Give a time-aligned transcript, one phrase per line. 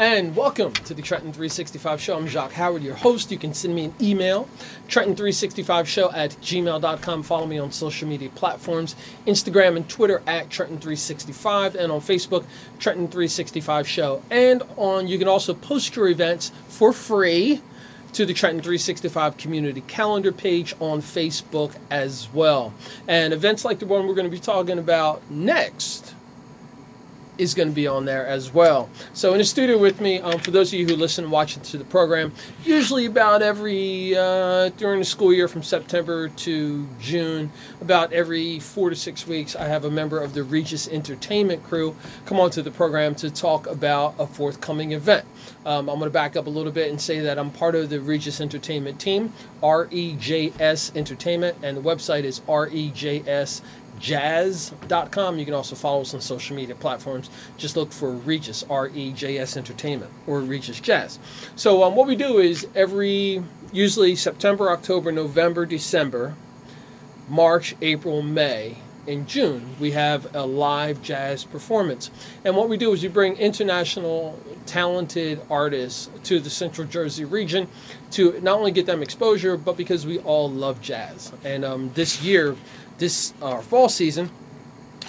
[0.00, 2.16] And welcome to the Trenton 365 Show.
[2.16, 3.30] I'm Jacques Howard, your host.
[3.30, 4.48] You can send me an email,
[4.88, 7.22] Trenton365Show at gmail.com.
[7.22, 12.46] Follow me on social media platforms Instagram and Twitter at Trenton365, and on Facebook,
[12.78, 14.22] Trenton365 Show.
[14.30, 17.60] And on you can also post your events for free
[18.14, 22.72] to the Trenton 365 community calendar page on Facebook as well.
[23.06, 26.14] And events like the one we're going to be talking about next
[27.40, 28.90] is going to be on there as well.
[29.14, 31.56] So in the studio with me, um, for those of you who listen and watch
[31.56, 32.32] to the program,
[32.64, 37.50] usually about every uh, during the school year from September to June,
[37.80, 41.96] about every four to six weeks, I have a member of the Regis Entertainment crew
[42.26, 45.24] come onto the program to talk about a forthcoming event.
[45.64, 47.88] Um, I'm going to back up a little bit and say that I'm part of
[47.88, 53.62] the Regis Entertainment team, REJS Entertainment, and the website is REJS
[54.00, 55.38] jazz.com.
[55.38, 57.30] You can also follow us on social media platforms.
[57.56, 61.18] Just look for Regis, R E J S Entertainment, or Regis Jazz.
[61.54, 66.34] So, um, what we do is every, usually September, October, November, December,
[67.28, 72.10] March, April, May, in June, we have a live jazz performance.
[72.44, 77.66] And what we do is we bring international talented artists to the Central Jersey region
[78.12, 81.32] to not only get them exposure, but because we all love jazz.
[81.44, 82.56] And um, this year,
[83.00, 84.30] this uh, fall season.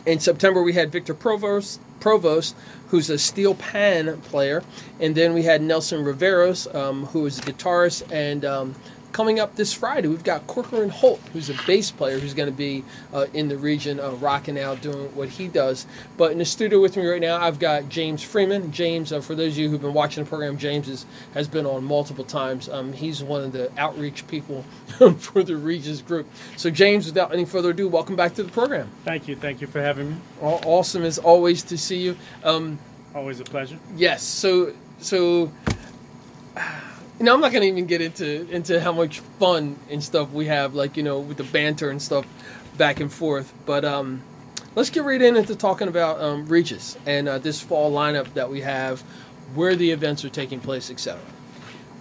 [0.07, 2.55] In September, we had Victor Provost, Provost,
[2.87, 4.63] who's a steel pan player,
[4.99, 8.75] and then we had Nelson Riveros, um, who is a guitarist and um,
[9.11, 12.55] coming up this Friday, we've got Corcoran Holt, who's a bass player who's going to
[12.55, 15.85] be uh, in the region, uh, rocking out, doing what he does.
[16.17, 18.71] But in the studio with me right now, I've got James Freeman.
[18.71, 21.65] James, uh, for those of you who've been watching the program, James is, has been
[21.65, 22.69] on multiple times.
[22.69, 24.63] Um, he's one of the outreach people
[25.19, 26.27] for the Regis group.
[26.57, 28.89] So, James, without any further ado, welcome back to the program.
[29.03, 29.35] Thank you.
[29.35, 30.15] Thank you for having me.
[30.41, 32.17] Awesome as always to see you.
[32.43, 32.79] Um,
[33.13, 33.77] always a pleasure.
[33.95, 34.23] Yes.
[34.23, 35.51] So, so
[37.21, 40.47] you know, I'm not gonna even get into into how much fun and stuff we
[40.47, 42.25] have, like you know, with the banter and stuff
[42.77, 43.53] back and forth.
[43.67, 44.23] But um,
[44.73, 48.61] let's get right into talking about um, Regis and uh, this fall lineup that we
[48.61, 49.01] have,
[49.53, 51.21] where the events are taking place, etc.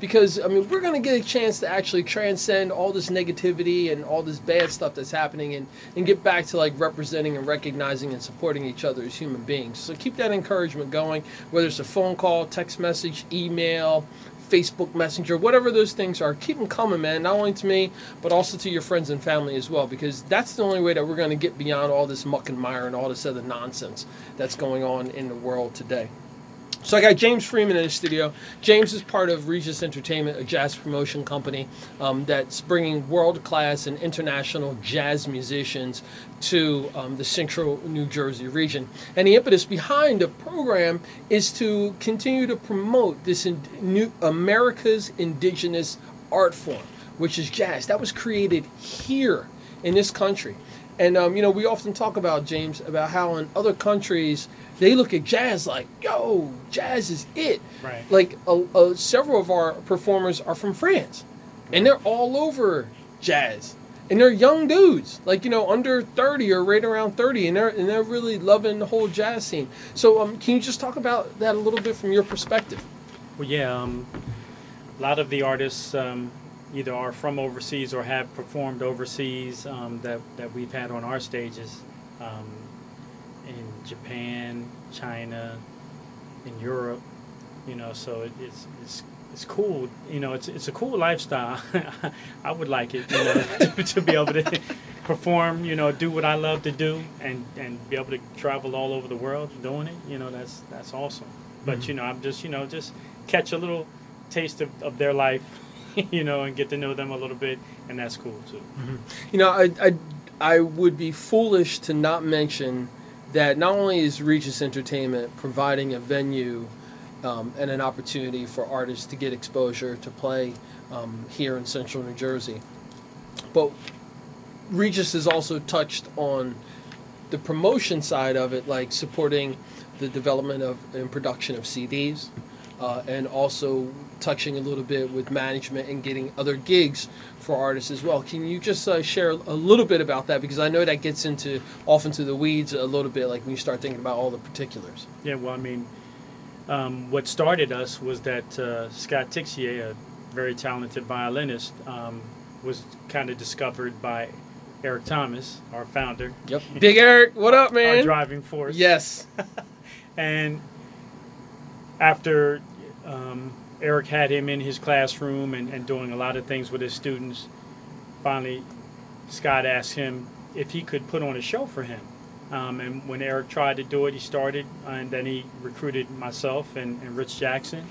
[0.02, 4.04] Because I mean we're to get a chance to actually transcend all this negativity and
[4.04, 8.12] all this bad stuff that's happening and and get back to like representing and recognizing
[8.12, 9.78] and supporting each other as human beings.
[9.78, 14.04] So keep that encouragement going whether it's a phone call, text message, email,
[14.50, 17.22] Facebook Messenger, whatever those things are, keep them coming, man.
[17.22, 20.56] Not only to me, but also to your friends and family as well, because that's
[20.56, 22.94] the only way that we're going to get beyond all this muck and mire and
[22.94, 24.04] all this other nonsense
[24.36, 26.08] that's going on in the world today.
[26.84, 28.32] So I got James Freeman in the studio.
[28.60, 31.68] James is part of Regis Entertainment, a jazz promotion company
[32.00, 36.02] um, that's bringing world-class and international jazz musicians
[36.40, 38.88] to um, the central New Jersey region.
[39.14, 45.12] And the impetus behind the program is to continue to promote this in, new America's
[45.18, 45.98] indigenous
[46.32, 46.82] art form,
[47.18, 47.86] which is jazz.
[47.86, 49.46] That was created here
[49.84, 50.56] in this country.
[50.98, 54.48] And um, you know, we often talk about James about how in other countries
[54.78, 57.60] they look at jazz like, yo, jazz is it.
[57.82, 58.04] Right.
[58.10, 58.38] Like
[58.96, 61.24] several of our performers are from France,
[61.72, 62.88] and they're all over
[63.20, 63.74] jazz,
[64.10, 67.68] and they're young dudes, like you know, under thirty or right around thirty, and they're
[67.68, 69.68] and they're really loving the whole jazz scene.
[69.94, 72.82] So, um, can you just talk about that a little bit from your perspective?
[73.38, 74.06] Well, yeah, um,
[74.98, 76.30] a lot of the artists um,
[76.74, 81.20] either are from overseas or have performed overseas um, that, that we've had on our
[81.20, 81.80] stages
[82.20, 82.50] um,
[83.46, 85.58] in Japan, China,
[86.46, 87.00] in Europe.
[87.66, 89.88] You know, so it, it's it's it's cool.
[90.10, 91.60] You know, it's it's a cool lifestyle.
[92.44, 93.10] I would like it.
[93.10, 93.34] You know,
[93.76, 94.60] to, to be able to
[95.04, 95.64] perform.
[95.64, 98.92] You know, do what I love to do, and and be able to travel all
[98.92, 99.94] over the world doing it.
[100.08, 101.28] You know, that's that's awesome.
[101.64, 101.88] But Mhm.
[101.88, 102.92] you know, I'm just you know just
[103.28, 103.86] catch a little
[104.30, 105.42] taste of, of their life.
[106.10, 107.58] You know, and get to know them a little bit,
[107.90, 108.62] and that's cool too.
[109.30, 109.94] You know, I, I,
[110.40, 112.88] I would be foolish to not mention
[113.32, 116.66] that not only is Regis Entertainment providing a venue
[117.24, 120.52] um, and an opportunity for artists to get exposure to play
[120.90, 122.60] um, here in central New Jersey,
[123.52, 123.70] but
[124.70, 126.54] Regis has also touched on
[127.30, 129.56] the promotion side of it, like supporting
[129.98, 132.28] the development of and production of CDs,
[132.82, 133.86] uh, and also
[134.18, 137.08] touching a little bit with management and getting other gigs
[137.38, 138.22] for artists as well.
[138.22, 140.40] Can you just uh, share a little bit about that?
[140.40, 143.52] Because I know that gets into off into the weeds a little bit, like when
[143.52, 145.06] you start thinking about all the particulars.
[145.22, 145.86] Yeah, well, I mean,
[146.68, 152.20] um, what started us was that uh, Scott Tixier, a very talented violinist, um,
[152.64, 154.28] was kind of discovered by
[154.82, 156.62] Eric Thomas, our founder, Yep.
[156.80, 157.98] Big Eric, what up, man?
[157.98, 158.76] our driving force.
[158.76, 159.26] Yes.
[160.14, 160.60] And
[162.00, 162.60] after
[163.04, 166.80] um, Eric had him in his classroom and, and doing a lot of things with
[166.80, 167.48] his students,
[168.22, 168.62] finally
[169.28, 172.00] Scott asked him if he could put on a show for him.
[172.50, 176.76] Um, and when Eric tried to do it, he started, and then he recruited myself
[176.76, 177.84] and, and Rich Jackson,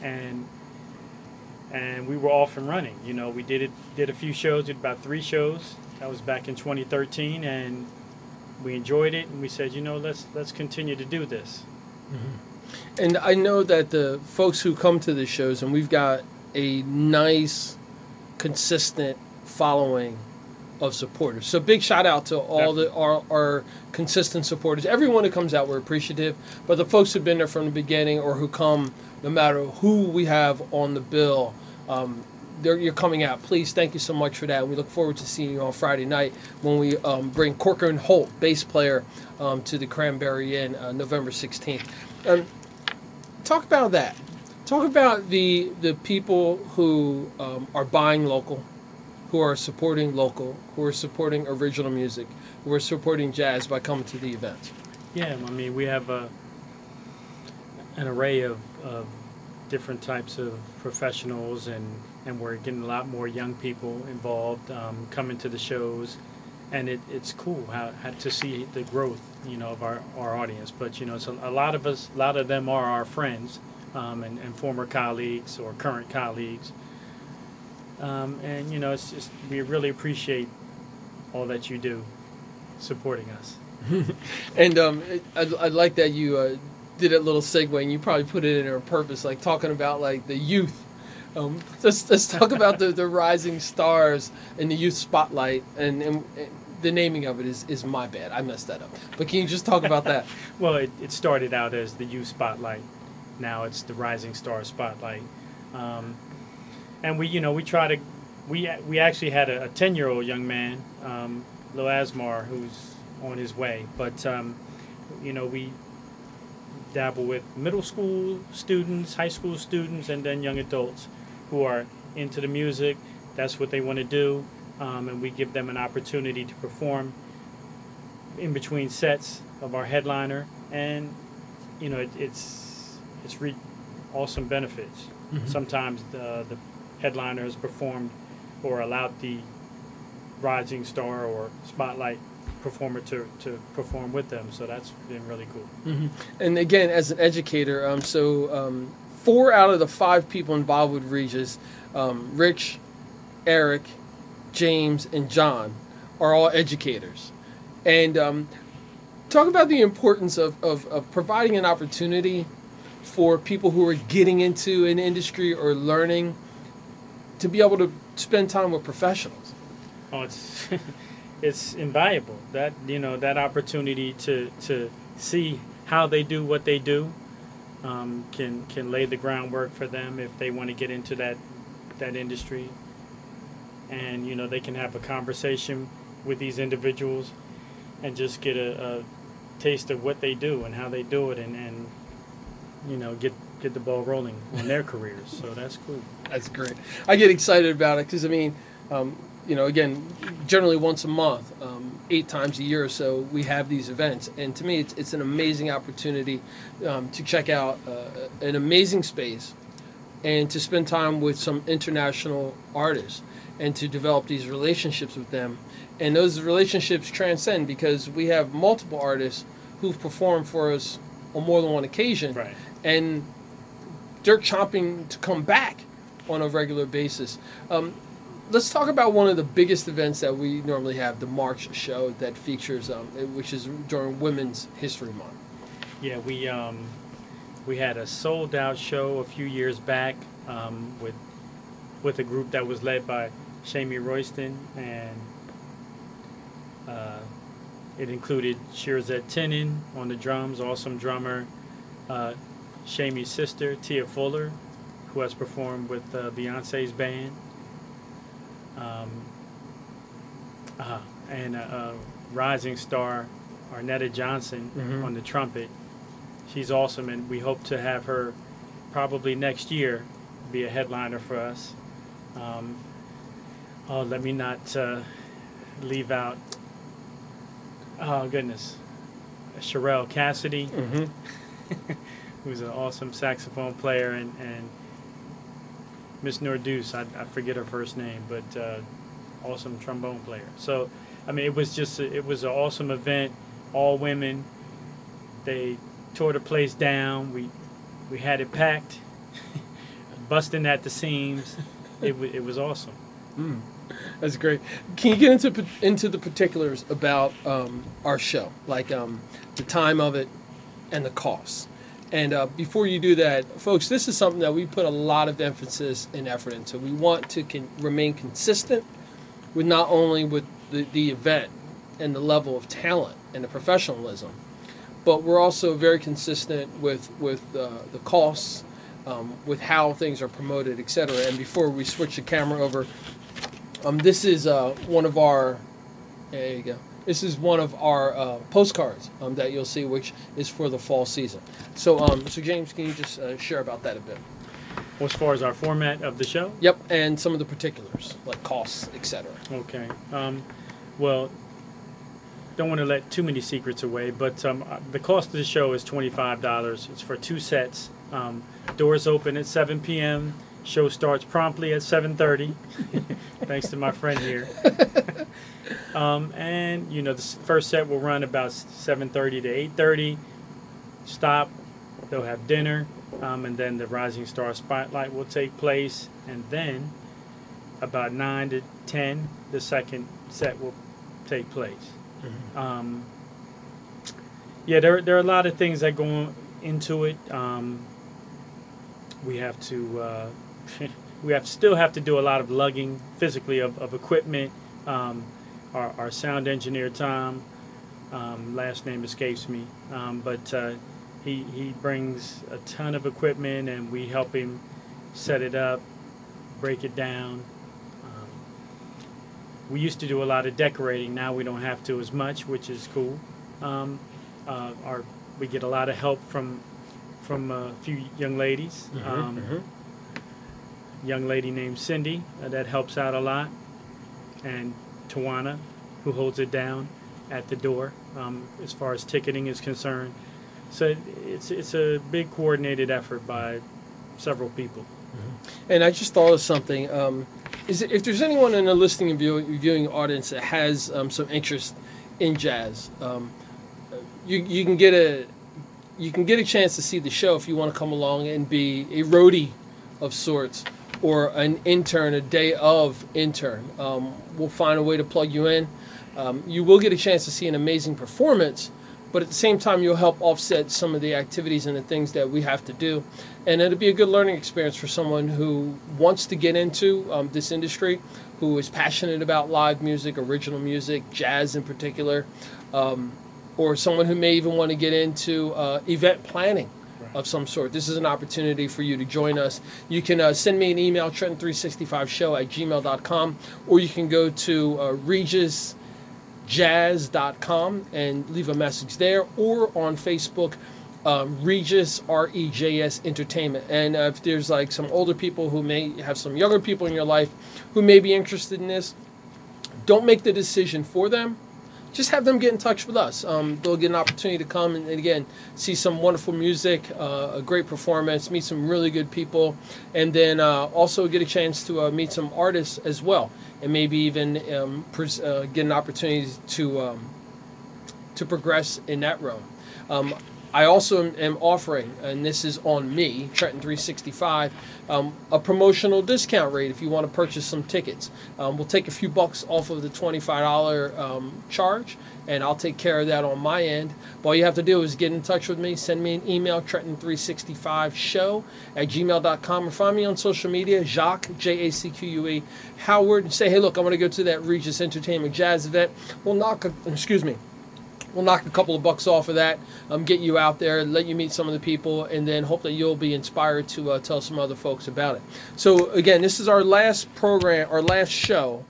[0.00, 0.48] and
[1.72, 2.98] and we were off and running.
[3.04, 5.74] You know, we did it, did a few shows, did about three shows.
[6.00, 7.86] That was back in 2013, and
[8.64, 11.62] we enjoyed it, and we said, you know, let's let's continue to do this.
[12.98, 16.22] And I know that the folks who come to the shows, and we've got
[16.54, 17.76] a nice,
[18.38, 20.18] consistent following
[20.80, 21.46] of supporters.
[21.46, 24.86] So big shout out to all the our, our consistent supporters.
[24.86, 26.36] Everyone who comes out, we're appreciative.
[26.66, 30.04] But the folks who've been there from the beginning, or who come, no matter who
[30.04, 31.54] we have on the bill,
[31.88, 32.24] um,
[32.62, 33.42] you're coming out.
[33.42, 34.66] Please, thank you so much for that.
[34.66, 38.28] We look forward to seeing you on Friday night when we um, bring Corcoran Holt,
[38.40, 39.04] bass player,
[39.38, 41.86] um, to the Cranbury Inn, uh, November 16th.
[42.26, 42.44] Um,
[43.50, 44.16] talk about that.
[44.64, 48.62] Talk about the the people who um, are buying local,
[49.30, 52.28] who are supporting local, who are supporting original music,
[52.64, 54.72] who are supporting jazz by coming to the event.
[55.14, 56.28] Yeah, I mean, we have a,
[57.96, 59.08] an array of, of
[59.68, 61.84] different types of professionals, and,
[62.26, 66.16] and we're getting a lot more young people involved um, coming to the shows.
[66.70, 70.36] And it, it's cool how, how to see the growth, you know, of our, our
[70.36, 70.70] audience.
[70.70, 73.58] But you know, so a lot of us, a lot of them are our friends
[73.94, 76.72] um, and, and former colleagues or current colleagues.
[78.00, 80.48] Um, and you know, it's just we really appreciate
[81.32, 82.04] all that you do,
[82.78, 83.56] supporting us.
[84.56, 85.02] And um,
[85.34, 86.56] I, I like that you uh,
[86.98, 90.00] did a little segue, and you probably put it in on purpose, like talking about
[90.00, 90.84] like the youth.
[91.36, 96.24] Um, let's let's talk about the, the rising stars in the youth spotlight, and, and,
[96.36, 96.48] and
[96.82, 98.32] the naming of it is is my bad.
[98.32, 98.90] I messed that up.
[99.16, 100.26] But can you just talk about that?
[100.58, 102.82] Well, it, it started out as the youth spotlight.
[103.38, 105.22] Now it's the Rising Star Spotlight.
[105.72, 106.16] Um,
[107.02, 107.96] and we, you know, we try to,
[108.48, 111.44] we we actually had a ten year old young man, um,
[111.74, 113.86] Lil Asmar, who's on his way.
[113.96, 114.56] But um,
[115.22, 115.72] you know, we
[116.92, 121.08] dabble with middle school students, high school students, and then young adults
[121.50, 122.96] who are into the music.
[123.36, 124.44] That's what they want to do,
[124.80, 127.12] um, and we give them an opportunity to perform
[128.38, 131.14] in between sets of our headliner, and
[131.80, 133.54] you know, it, it's it's re-
[134.14, 135.06] awesome benefits.
[135.46, 136.56] Sometimes the the
[137.00, 138.10] headliner has performed
[138.64, 139.38] or allowed the
[140.42, 142.18] rising star or spotlight
[142.62, 144.50] performer to, to perform with them.
[144.50, 146.08] So that's been really cool.
[146.40, 150.92] And again, as an educator, um, so um, four out of the five people involved
[150.92, 151.58] with Regis,
[151.94, 152.78] um, Rich,
[153.46, 153.82] Eric,
[154.52, 155.74] James, and John,
[156.20, 157.32] are all educators.
[157.84, 158.48] And um,
[159.30, 162.46] talk about the importance of, of, of providing an opportunity
[163.02, 166.36] for people who are getting into an industry or learning
[167.38, 169.54] to be able to spend time with professionals.
[170.12, 170.68] Oh, it's
[171.42, 172.38] it's invaluable.
[172.52, 177.12] That you know that opportunity to to see how they do what they do
[177.82, 181.36] um, can can lay the groundwork for them if they want to get into that
[181.98, 182.68] that industry.
[183.90, 185.88] And you know they can have a conversation
[186.24, 187.30] with these individuals
[188.02, 189.04] and just get a, a
[189.58, 191.86] taste of what they do and how they do it, and, and
[192.88, 195.28] you know get get the ball rolling in their careers.
[195.28, 196.00] So that's cool.
[196.28, 196.74] That's great.
[197.06, 198.54] I get excited about it because I mean,
[198.90, 200.06] um, you know, again,
[200.46, 204.30] generally once a month, um, eight times a year or so, we have these events,
[204.36, 206.40] and to me, it's, it's an amazing opportunity
[206.86, 209.54] um, to check out uh, an amazing space
[210.24, 213.22] and to spend time with some international artists
[213.60, 215.58] and to develop these relationships with them.
[216.00, 219.44] And those relationships transcend because we have multiple artists
[219.80, 220.98] who've performed for us
[221.34, 222.54] on more than one occasion Right.
[222.82, 223.22] and
[224.24, 225.78] they're chomping to come back
[226.28, 227.38] on a regular basis.
[227.70, 227.92] Um,
[228.50, 232.10] let's talk about one of the biggest events that we normally have, the March show
[232.18, 235.34] that features, um, which is during Women's History Month.
[236.02, 236.78] Yeah, we um,
[237.66, 240.16] we had a sold out show a few years back
[240.48, 241.14] um, with
[242.02, 243.30] with a group that was led by
[243.64, 245.16] Shamie Royston, and
[246.88, 247.18] uh,
[247.98, 251.46] it included Shirazette Tinnin on the drums, awesome drummer,
[252.08, 252.34] uh,
[252.86, 254.50] Shamie's sister Tia Fuller,
[255.08, 257.32] who has performed with uh, Beyonce's band,
[258.78, 259.10] um,
[260.78, 261.60] uh, and a,
[261.92, 263.26] a rising star
[263.74, 265.04] Arnetta Johnson Mhm.
[265.04, 265.68] on the trumpet.
[266.52, 268.32] She's awesome, and we hope to have her
[268.92, 270.02] probably next year
[270.50, 271.74] be a headliner for us.
[272.34, 272.76] Um,
[273.90, 275.00] oh, let me not uh,
[275.82, 276.38] leave out.
[278.00, 278.76] Oh goodness,
[279.58, 281.92] Sherelle Cassidy, Mm-hmm.
[282.44, 284.68] who's an awesome saxophone player, and and
[286.22, 288.78] Miss Nordeus, I, I forget her first name, but uh,
[289.44, 290.46] awesome trombone player.
[290.56, 290.90] So,
[291.26, 293.32] I mean, it was just a, it was an awesome event,
[293.72, 294.44] all women.
[295.44, 295.76] They
[296.14, 297.32] tore the place down.
[297.34, 297.48] We
[298.10, 298.98] we had it packed,
[300.28, 301.56] busting at the seams.
[302.02, 302.94] It wa it was awesome.
[303.38, 303.60] Mm,
[304.20, 304.60] that's great.
[304.96, 309.20] Can you get into into the particulars about um, our show, like um,
[309.56, 310.28] the time of it
[310.92, 311.68] and the costs?
[312.12, 315.28] And uh, before you do that, folks, this is something that we put a lot
[315.28, 316.78] of emphasis and effort into.
[316.78, 318.84] We want to con- remain consistent
[319.54, 321.50] with not only with the, the event
[322.00, 324.32] and the level of talent and the professionalism,
[325.04, 328.64] but we're also very consistent with with uh, the costs,
[329.06, 331.16] um, with how things are promoted, etc.
[331.28, 332.86] And before we switch the camera over,
[333.84, 335.58] um, this is uh, one of our.
[336.30, 336.76] There you go.
[337.06, 340.78] This is one of our uh, postcards um, that you'll see, which is for the
[340.78, 341.40] fall season.
[341.74, 344.18] So, um, so James, can you just uh, share about that a bit?
[344.98, 348.16] Well, as far as our format of the show, Yep, and some of the particulars
[348.26, 349.32] like costs, etc.
[349.50, 349.88] Okay.
[350.12, 350.42] Um,
[350.98, 351.30] well,
[352.56, 355.44] don't want to let too many secrets away, but um, uh, the cost of the
[355.44, 356.88] show is twenty-five dollars.
[356.92, 357.88] It's for two sets.
[358.12, 358.42] Um,
[358.76, 360.34] doors open at seven p.m.
[360.64, 362.54] Show starts promptly at seven thirty.
[363.42, 364.48] Thanks to my friend here.
[365.94, 370.18] um, and you know, the first set will run about seven thirty to eight thirty.
[371.06, 371.50] Stop.
[372.10, 372.86] They'll have dinner.
[373.22, 376.90] um, and then the Rising Star Spotlight will take place, and then
[377.80, 380.74] about nine to ten, the second set will
[381.26, 381.90] take place.
[382.54, 383.04] Um,
[384.66, 387.16] yeah, there there are a lot of things that go into it.
[387.30, 387.80] Um,
[389.24, 390.26] we have to uh,
[391.22, 394.52] we have still have to do a lot of lugging physically of, of equipment.
[394.86, 395.24] Um,
[395.74, 397.42] our, our sound engineer Tom,
[398.12, 400.72] um, last name escapes me, um, but uh,
[401.24, 404.60] he he brings a ton of equipment and we help him
[405.14, 405.80] set it up,
[406.60, 407.44] break it down.
[408.04, 408.28] Um,
[409.70, 411.14] we used to do a lot of decorating.
[411.14, 413.18] Now we don't have to as much, which is cool.
[413.62, 414.00] Um,
[414.48, 415.04] uh, our
[415.38, 416.60] we get a lot of help from
[417.22, 418.88] from a few young ladies.
[419.04, 419.36] Um,
[421.04, 423.48] Young lady named Cindy uh, that helps out a lot,
[424.44, 424.74] and
[425.08, 425.58] Tawana,
[426.04, 426.88] who holds it down
[427.30, 430.14] at the door um, as far as ticketing is concerned.
[430.70, 430.94] So
[431.26, 433.60] it's it's a big coordinated effort by
[434.18, 434.84] several people.
[435.68, 436.90] And I just thought of something.
[436.90, 437.26] Um,
[437.66, 441.28] is if there's anyone in the listening and viewing, viewing audience that has um, some
[441.30, 441.76] interest
[442.18, 443.32] in jazz, um,
[444.26, 445.26] you you can get a
[445.98, 448.28] you can get a chance to see the show if you want to come along
[448.28, 449.50] and be a roadie
[450.00, 450.64] of sorts
[451.02, 453.64] or an intern, a day of intern.
[453.78, 455.68] Um, we'll find a way to plug you in.
[456.16, 458.70] Um, you will get a chance to see an amazing performance,
[459.12, 462.12] but at the same time, you'll help offset some of the activities and the things
[462.12, 463.02] that we have to do.
[463.46, 467.28] And it'll be a good learning experience for someone who wants to get into um,
[467.32, 468.00] this industry,
[468.38, 472.26] who is passionate about live music, original music, jazz in particular,
[472.72, 473.12] um,
[473.56, 476.68] or someone who may even want to get into uh, event planning
[477.14, 477.72] of some sort.
[477.72, 479.60] This is an opportunity for you to join us.
[479.88, 484.80] You can uh, send me an email, Trenton365show at gmail.com, or you can go to
[484.80, 490.54] uh, regisjazz.com and leave a message there, or on Facebook,
[491.06, 493.64] um, Regis, R E J S Entertainment.
[493.68, 496.92] And uh, if there's like some older people who may have some younger people in
[496.92, 497.30] your life
[497.74, 498.94] who may be interested in this,
[499.86, 501.38] don't make the decision for them
[501.92, 503.24] just have them get in touch with us.
[503.24, 507.32] Um, they'll get an opportunity to come and, and again see some wonderful music, uh,
[507.34, 509.56] a great performance, meet some really good people,
[509.94, 513.30] and then uh, also get a chance to uh, meet some artists as well,
[513.62, 517.10] and maybe even um, pres- uh, get an opportunity to um,
[518.14, 519.42] to progress in that realm.
[520.52, 524.52] I also am, am offering, and this is on me, Trenton 365,
[524.88, 528.10] um, a promotional discount rate if you want to purchase some tickets.
[528.38, 532.76] Um, we'll take a few bucks off of the $25 um, charge, and I'll take
[532.76, 533.94] care of that on my end.
[534.22, 536.28] But all you have to do is get in touch with me, send me an
[536.28, 538.42] email, Trenton365show
[538.74, 542.42] at gmail.com, or find me on social media, Jacques, J A C Q U E,
[542.78, 545.92] Howard, and say, hey, look, I'm going to go to that Regis Entertainment Jazz event.
[546.24, 547.36] We'll knock, a, excuse me,
[548.14, 549.58] we'll knock a couple of bucks off of that,
[549.90, 552.62] um, get you out there, let you meet some of the people, and then hope
[552.62, 555.22] that you'll be inspired to uh, tell some other folks about it.
[555.56, 558.64] So again, this is our last program, our last show.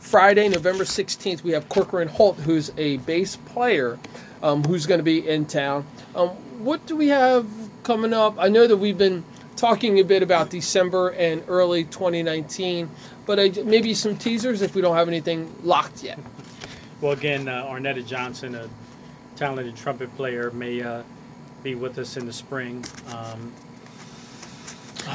[0.00, 3.98] Friday, November 16th, we have Corcoran Holt, who's a bass player,
[4.42, 5.86] um, who's going to be in town.
[6.14, 6.30] Um,
[6.62, 7.46] what do we have
[7.82, 8.34] coming up?
[8.38, 9.24] I know that we've been
[9.56, 12.90] talking a bit about December and early 2019,
[13.26, 16.18] but uh, maybe some teasers if we don't have anything locked yet.
[17.02, 18.68] Well, again, uh, Arnetta Johnson, a
[19.36, 21.02] talented trumpet player, may uh,
[21.62, 22.84] be with us in the spring.
[23.12, 23.52] Um,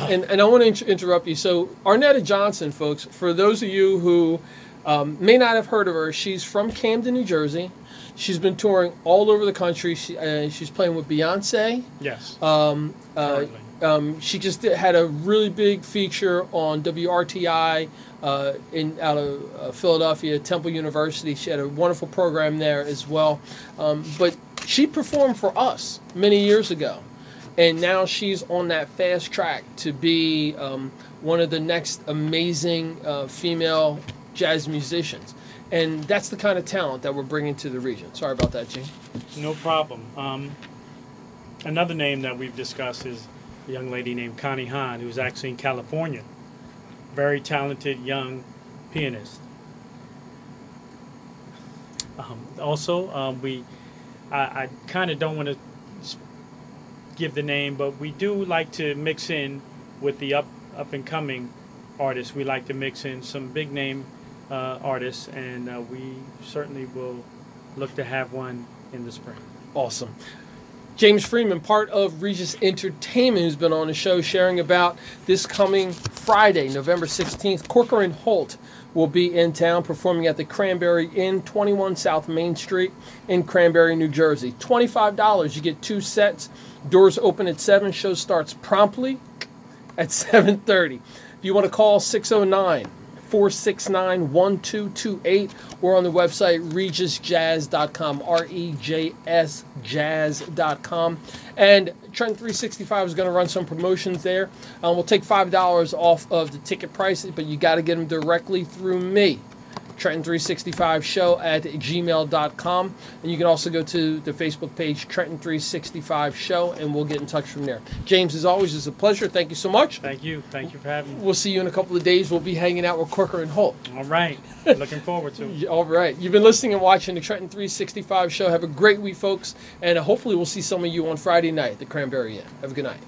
[0.10, 1.36] And, and I want to inter- interrupt you.
[1.36, 4.38] So, Arnetta Johnson, folks, for those of you who
[4.86, 7.72] um, may not have heard of her, she's from Camden, New Jersey.
[8.18, 9.96] She's been touring all over the country.
[9.96, 11.84] She, uh, she's playing with Beyonce.
[12.02, 12.38] yes.
[12.42, 13.60] Um, uh, Currently.
[13.82, 17.90] Um, she just had a really big feature on WRTI
[18.24, 21.36] uh, in out of uh, Philadelphia, Temple University.
[21.36, 23.40] She had a wonderful program there as well.
[23.78, 24.36] Um, but
[24.66, 27.04] she performed for us many years ago,
[27.58, 32.98] and now she's on that fast track to be um, one of the next amazing
[33.06, 34.00] uh, female
[34.34, 35.34] jazz musicians.
[35.72, 38.14] And that's the kind of talent that we're bringing to the region.
[38.16, 38.86] Sorry about that, Gene.
[39.38, 40.02] No problem.
[40.16, 40.56] Um,
[41.66, 43.28] another name that we've discussed is
[43.68, 46.24] a young lady named Connie Han, who's actually in California.
[47.14, 48.44] Very talented young
[48.92, 49.40] pianist.
[52.18, 53.64] Um, also, um, we
[54.32, 55.58] I, I kind of don't want to
[57.16, 59.62] give the name, but we do like to mix in
[60.02, 61.52] with the up up and coming
[62.00, 62.36] artists.
[62.36, 64.06] We like to mix in some big name
[64.50, 67.24] uh, artists, and uh, we certainly will
[67.76, 69.38] look to have one in the spring.
[69.74, 70.14] Awesome.
[70.98, 75.94] James Freeman, part of Regis Entertainment, who's been on the show sharing about this coming
[75.94, 78.58] Friday, November 16th, Corcoran Holt
[78.96, 82.92] will be in town performing at the Cranbury Inn, 21 South Main Street
[83.28, 84.54] in Cranbury, New Jersey.
[84.54, 85.56] $25.
[85.56, 86.50] You get two sets.
[86.90, 87.92] Doors open at 7.
[87.92, 89.20] Show starts promptly
[90.00, 90.96] at 7:30.
[90.96, 92.88] If you want to call 609
[93.28, 101.20] 469 1228 or on the website regisjazz.com, R E J S jazz.com.
[101.56, 104.50] And Trent 365 is going to run some promotions there.
[104.84, 108.08] Um, we'll take $5 off of the ticket price, but you got to get them
[108.08, 109.40] directly through me.
[109.98, 112.96] Trenton365 show at gmail.com.
[113.24, 117.26] And you can also go to the Facebook page, Trenton365 show, and we'll get in
[117.26, 117.82] touch from there.
[118.06, 119.28] James, as always, it's a pleasure.
[119.28, 120.00] Thank you so much.
[120.00, 120.42] Thank you.
[120.52, 121.24] Thank you for having me.
[121.24, 122.32] We'll see you in a couple of days.
[122.32, 123.76] We'll be hanging out with Corcoran Holt.
[123.96, 124.40] All right.
[124.66, 125.66] Looking forward to it.
[125.66, 126.18] All right.
[126.18, 128.50] You've been listening and watching the Trenton 365 show.
[128.50, 129.56] Have a great week, folks.
[129.82, 132.46] And hopefully, we'll see some of you on Friday night at the Cranbury Inn.
[132.62, 133.00] Have a good night.